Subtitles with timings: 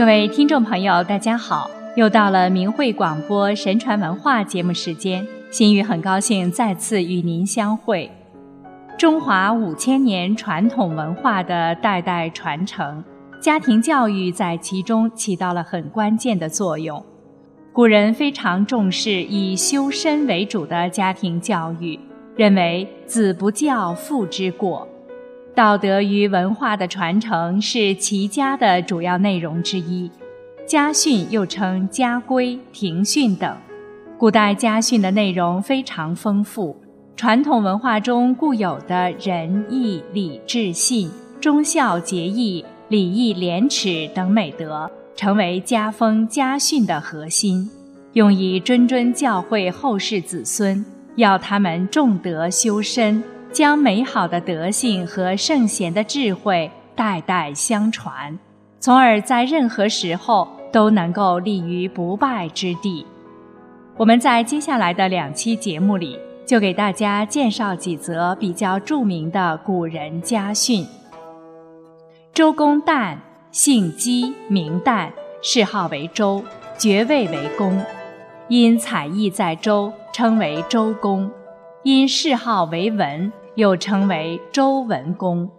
[0.00, 1.70] 各位听众朋友，大家好！
[1.94, 8.10] 又到了明慧广播神传文化节目时间，心雨很高兴再次与您相会。
[8.98, 13.04] 中华五千年传统文化的代代传承，
[13.42, 17.04] 家庭教育在其中起到了很关键的作用。
[17.70, 22.00] 古人非常重视以修身为主的家庭教育，
[22.34, 24.88] 认为子不教，父之过。
[25.60, 30.10] 道德与文化的传承是齐家的主要内容之一，
[30.66, 33.54] 家训又称家规、庭训等。
[34.16, 36.74] 古代家训的内容非常丰富，
[37.14, 41.10] 传统文化中固有的仁义礼智信、
[41.42, 47.68] 忠孝节义、礼义廉耻等美德，成为家风家训的核心，
[48.14, 50.82] 用以谆谆教诲后世子孙，
[51.16, 53.22] 要他们重德修身。
[53.52, 58.38] 将美好的德性和圣贤的智慧代代相传，
[58.78, 63.04] 从而在任何时候都能够立于不败之地。
[63.96, 70.86] 我们在接下来的两期节目里，就给大家介绍几则比较著名的古人家训。
[72.32, 73.16] 周公旦，
[73.50, 75.10] 姓姬，名旦，
[75.42, 76.42] 谥号为周，
[76.78, 77.84] 爵位为公，
[78.48, 81.28] 因采邑在周，称为周公；
[81.82, 83.30] 因谥号为文。
[83.54, 85.50] 又称为周文公，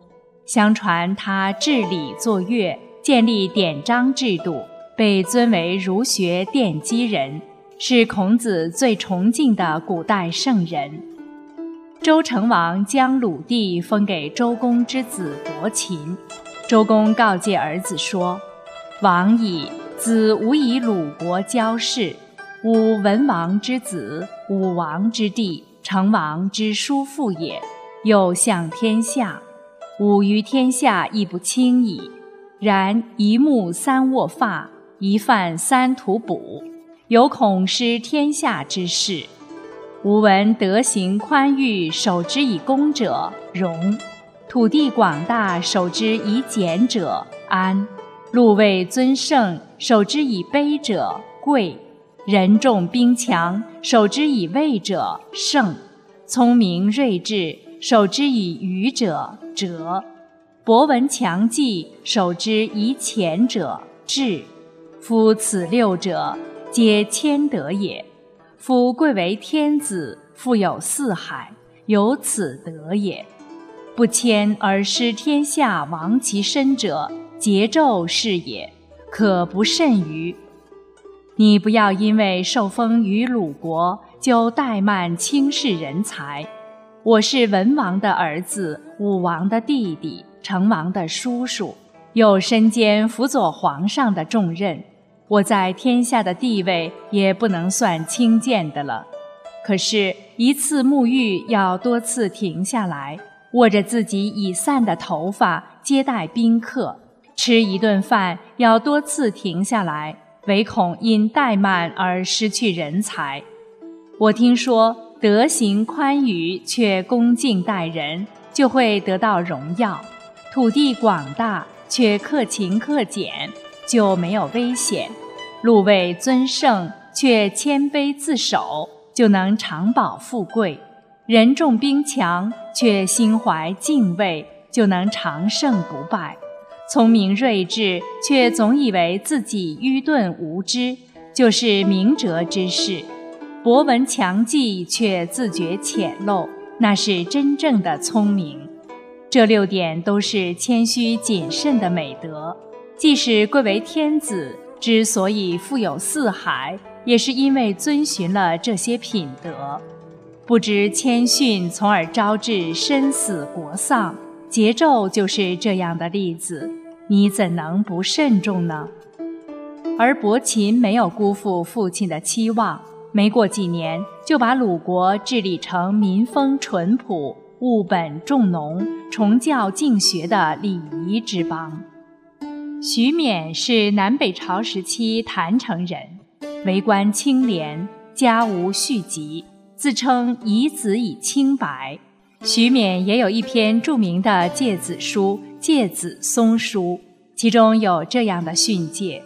[0.45, 4.61] 相传他治理作乐，建立典章制度，
[4.95, 7.41] 被尊为儒学奠基人，
[7.77, 11.01] 是孔子最崇敬的古代圣人。
[12.01, 16.17] 周成王将鲁地封给周公之子伯禽，
[16.67, 18.39] 周公告诫儿子说
[19.03, 19.67] ：“王矣，
[19.97, 22.15] 子无以鲁国交氏，
[22.63, 27.61] 吾文王之子，武王之弟，成王之叔父也。”
[28.03, 29.39] 又向天下，
[29.99, 32.01] 吾于天下亦不轻矣。
[32.59, 34.67] 然一目三握发，
[34.97, 36.63] 一饭三吐哺，
[37.09, 39.23] 有恐失天下之事。
[40.03, 43.95] 吾闻德行宽裕，守之以公者荣；
[44.49, 47.85] 土地广大，守之以俭者安；
[48.31, 51.75] 禄位尊盛，守之以卑者贵；
[52.25, 55.75] 人众兵强，守之以畏者胜；
[56.25, 57.59] 聪明睿智。
[57.81, 60.03] 守之以愚者哲，
[60.63, 64.43] 博闻强记；守之以浅者智。
[65.01, 66.37] 夫此六者，
[66.69, 68.05] 皆谦德也。
[68.59, 71.51] 夫贵为天子，富有四海，
[71.87, 73.25] 有此德也。
[73.95, 78.71] 不谦而失天下，亡其身者，桀纣是也。
[79.09, 80.35] 可不甚于？
[81.35, 86.47] 你不要因为受封于鲁国，就怠慢轻视人才。
[87.03, 91.75] 我是文王的儿子，武王的弟弟，成王的叔叔，
[92.13, 94.83] 又身兼辅佐皇上的重任，
[95.27, 99.03] 我在天下的地位也不能算轻贱的了。
[99.65, 103.17] 可是，一次沐浴要多次停下来，
[103.53, 106.95] 握着自己已散的头发接待宾客，
[107.35, 113.41] 吃一顿饭要多次停下来，唯恐因怠慢而失去人才。
[114.19, 115.10] 我听说。
[115.21, 120.01] 德行宽裕却恭敬待人，就会得到荣耀；
[120.51, 123.31] 土地广大却克勤克俭，
[123.87, 125.11] 就没有危险；
[125.61, 130.79] 禄位尊盛却谦卑自守，就能长保富贵；
[131.27, 136.35] 人众兵强却心怀敬畏，就能长胜不败；
[136.91, 140.97] 聪明睿智却总以为自己愚钝无知，
[141.31, 143.03] 就是明哲之士。
[143.63, 146.49] 博闻强记，却自觉浅陋，
[146.79, 148.59] 那是真正的聪明。
[149.29, 152.57] 这六点都是谦虚谨慎的美德。
[152.97, 159.79] 即使贵为天子，之所以富有四海，也是因为遵循了这些品德。
[160.47, 164.15] 不知谦逊，从而招致身死国丧，
[164.49, 166.67] 桀纣就是这样的例子。
[167.05, 168.87] 你怎能不慎重呢？
[169.99, 172.81] 而伯禽没有辜负父亲的期望。
[173.13, 181.81] 没过几年，就把鲁国治理成民风淳朴、务本重农、崇教敬学的礼仪之邦。
[182.81, 185.99] 徐勉是南北朝时期郯城人，
[186.65, 189.43] 为官清廉，家无续籍，
[189.75, 191.99] 自称以子以清白。
[192.43, 196.99] 徐勉也有一篇著名的诫子书《诫子松书》，
[197.35, 199.21] 其中有这样的训诫：“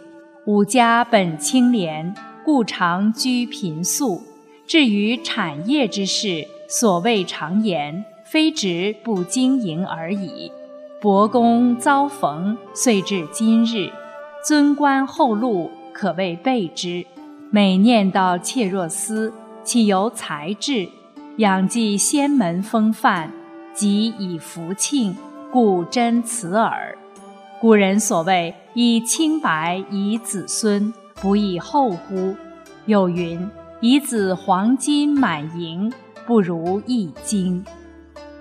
[0.46, 2.12] 吾家本清廉。”
[2.46, 4.22] 故常居贫素。
[4.68, 10.52] 至于产业之事，所谓常言，非直不经营而已。
[11.00, 13.90] 伯公遭逢，遂至今日。
[14.44, 17.04] 尊官厚禄，可谓备之。
[17.50, 19.32] 每念到妾若斯，
[19.64, 20.88] 岂由才智？
[21.38, 23.32] 仰继先门风范，
[23.74, 25.16] 即以福庆，
[25.50, 26.96] 故真此耳。
[27.60, 32.34] 古人所谓“以清白以子孙，不亦厚乎？”
[32.86, 33.48] 又云
[33.80, 35.92] ：“以子黄金满盈，
[36.26, 37.64] 不如一金。”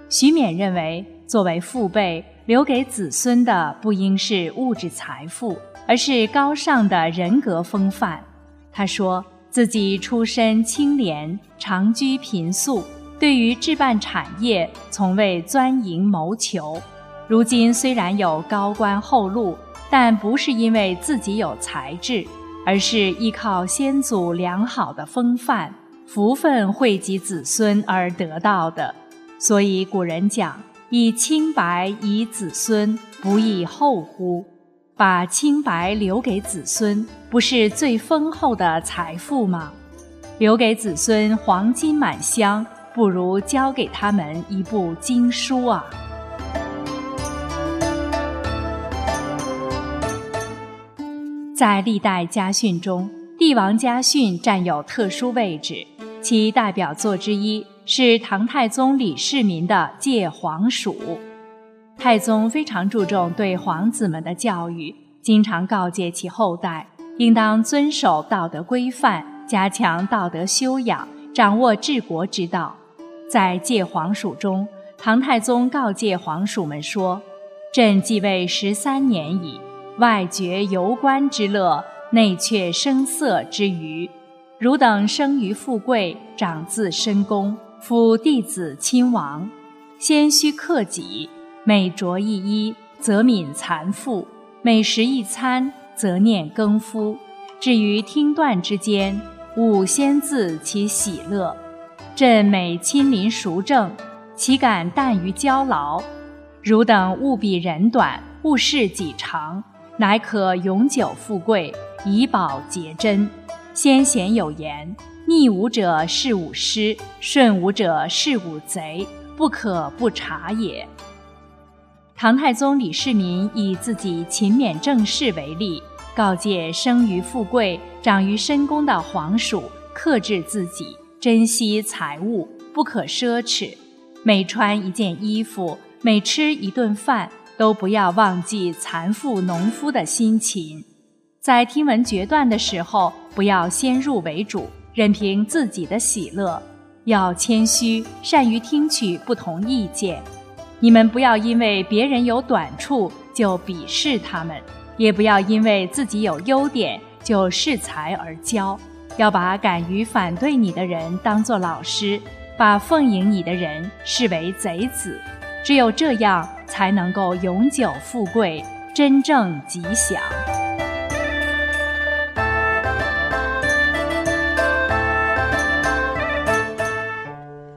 [0.09, 5.57] 徐勉认为，作为父辈，留给子孙的不应是物质财富，
[5.87, 8.23] 而是高尚的人格风范。
[8.71, 12.83] 他说自己出身清廉，长居贫素。
[13.17, 16.79] 对于置办产业，从未钻营谋求。
[17.27, 19.57] 如今虽然有高官厚禄，
[19.89, 22.25] 但不是因为自己有才智，
[22.65, 25.73] 而是依靠先祖良好的风范、
[26.07, 28.93] 福分惠及子孙而得到的。
[29.39, 30.59] 所以古人讲
[30.89, 34.43] ：“以清白以子孙，不亦厚乎？”
[34.97, 39.71] 把清白留给子孙，不是最丰厚的财富吗？
[40.39, 42.65] 留给子孙黄金满箱。
[42.93, 45.83] 不如教给他们一部经书啊！
[51.55, 53.09] 在历代家训中，
[53.39, 55.87] 帝王家训占有特殊位置。
[56.21, 60.93] 其代表作之一是唐太宗李世民的《诫黄鼠》。
[61.97, 66.85] 太宗非常注重对皇子们的教育，经常告诫其后代
[67.19, 72.75] 应当遵守道德规范，加强道德修养，掌握治国之道。
[73.31, 74.67] 在戒黄鼠中，
[74.97, 77.21] 唐太宗告诫皇鼠们说
[77.73, 79.57] ：“朕继位十三年矣，
[79.97, 84.09] 外绝游观之乐，内却声色之余。
[84.59, 89.49] 汝等生于富贵，长自深宫，夫弟子亲王，
[89.97, 91.29] 先须克己。
[91.63, 94.25] 每着一衣，则悯残妇；
[94.61, 97.17] 每食一餐，则念更夫。
[97.59, 99.19] 至于听断之间，
[99.57, 101.55] 勿先自其喜乐。”
[102.15, 103.91] 朕每亲临熟政，
[104.35, 106.01] 岂敢怠于交劳？
[106.61, 109.63] 汝等务比人短，勿视己长，
[109.97, 111.73] 乃可永久富贵，
[112.05, 113.29] 以保节贞。
[113.73, 114.93] 先贤有言：
[115.25, 119.07] 逆吾者是吾师，顺吾者是吾贼，
[119.37, 120.85] 不可不察也。
[122.13, 125.81] 唐太宗李世民以自己勤勉正事为例，
[126.13, 129.63] 告诫生于富贵、长于深宫的皇属
[129.93, 130.97] 克制自己。
[131.21, 133.73] 珍惜财物，不可奢侈。
[134.23, 140.83] 每穿一件衣服，每吃一顿饭，都不要忘记残妇农夫的辛勤。
[141.41, 146.61] 在听闻决断的时候，不要先入为主，任凭自己的喜乐。
[147.05, 150.19] 要谦虚，善于听取不同意见。
[150.79, 154.59] 你们不要因为别人有短处就鄙视他们，
[154.97, 158.77] 也不要因为自己有优点就恃才而骄。
[159.17, 162.19] 要把敢于反对你的人当作老师，
[162.57, 165.19] 把奉迎你的人视为贼子，
[165.63, 168.63] 只有这样才能够永久富贵，
[168.93, 170.21] 真正吉祥。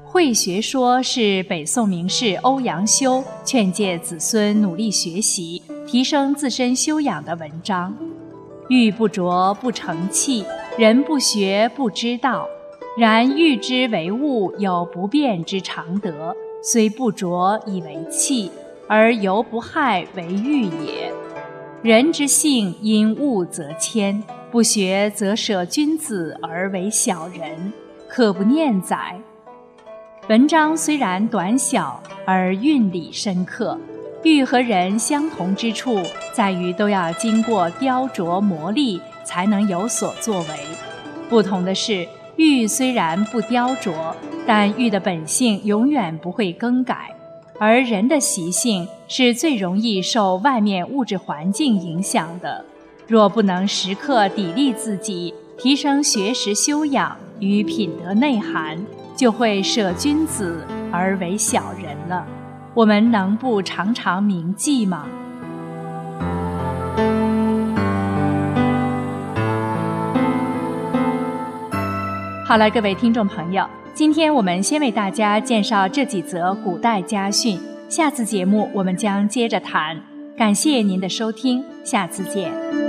[0.05, 7.95] 会学说是北宋名士欧阳修劝诫子孙努力学习、提升自身修养的文章。
[8.69, 10.45] 玉不琢不成器。
[10.77, 12.47] 人不学不知道，
[12.97, 18.51] 然欲之为物有不变之常德，虽不琢以为器，
[18.89, 21.13] 而犹不害为欲也。
[21.83, 27.73] 人之性因物则迁，不学则舍君子而为小人，
[28.09, 29.17] 可不念哉？
[30.29, 33.79] 文章虽然短小，而韵理深刻。
[34.25, 36.03] 玉和人相同之处
[36.33, 39.01] 在于，都要经过雕琢磨砺。
[39.29, 40.49] 才能有所作为。
[41.29, 43.93] 不同的是，玉虽然不雕琢，
[44.47, 47.15] 但玉的本性永远不会更改。
[47.61, 52.65] 而人的习性是最容易受外面物质环境影响的。
[53.09, 58.79] 若不能时刻砥砺自己，提升学识修养与品德内涵，
[59.17, 62.25] 就会舍君子而为小人了。
[62.75, 65.07] 我们能不常常铭记吗？
[72.47, 73.67] 好了，各位听众朋友，
[73.99, 80.01] 今天我们先为大家介绍这几则古代家训，下次节目我们将接着谈。
[80.37, 82.88] 感谢您的收听，下次见。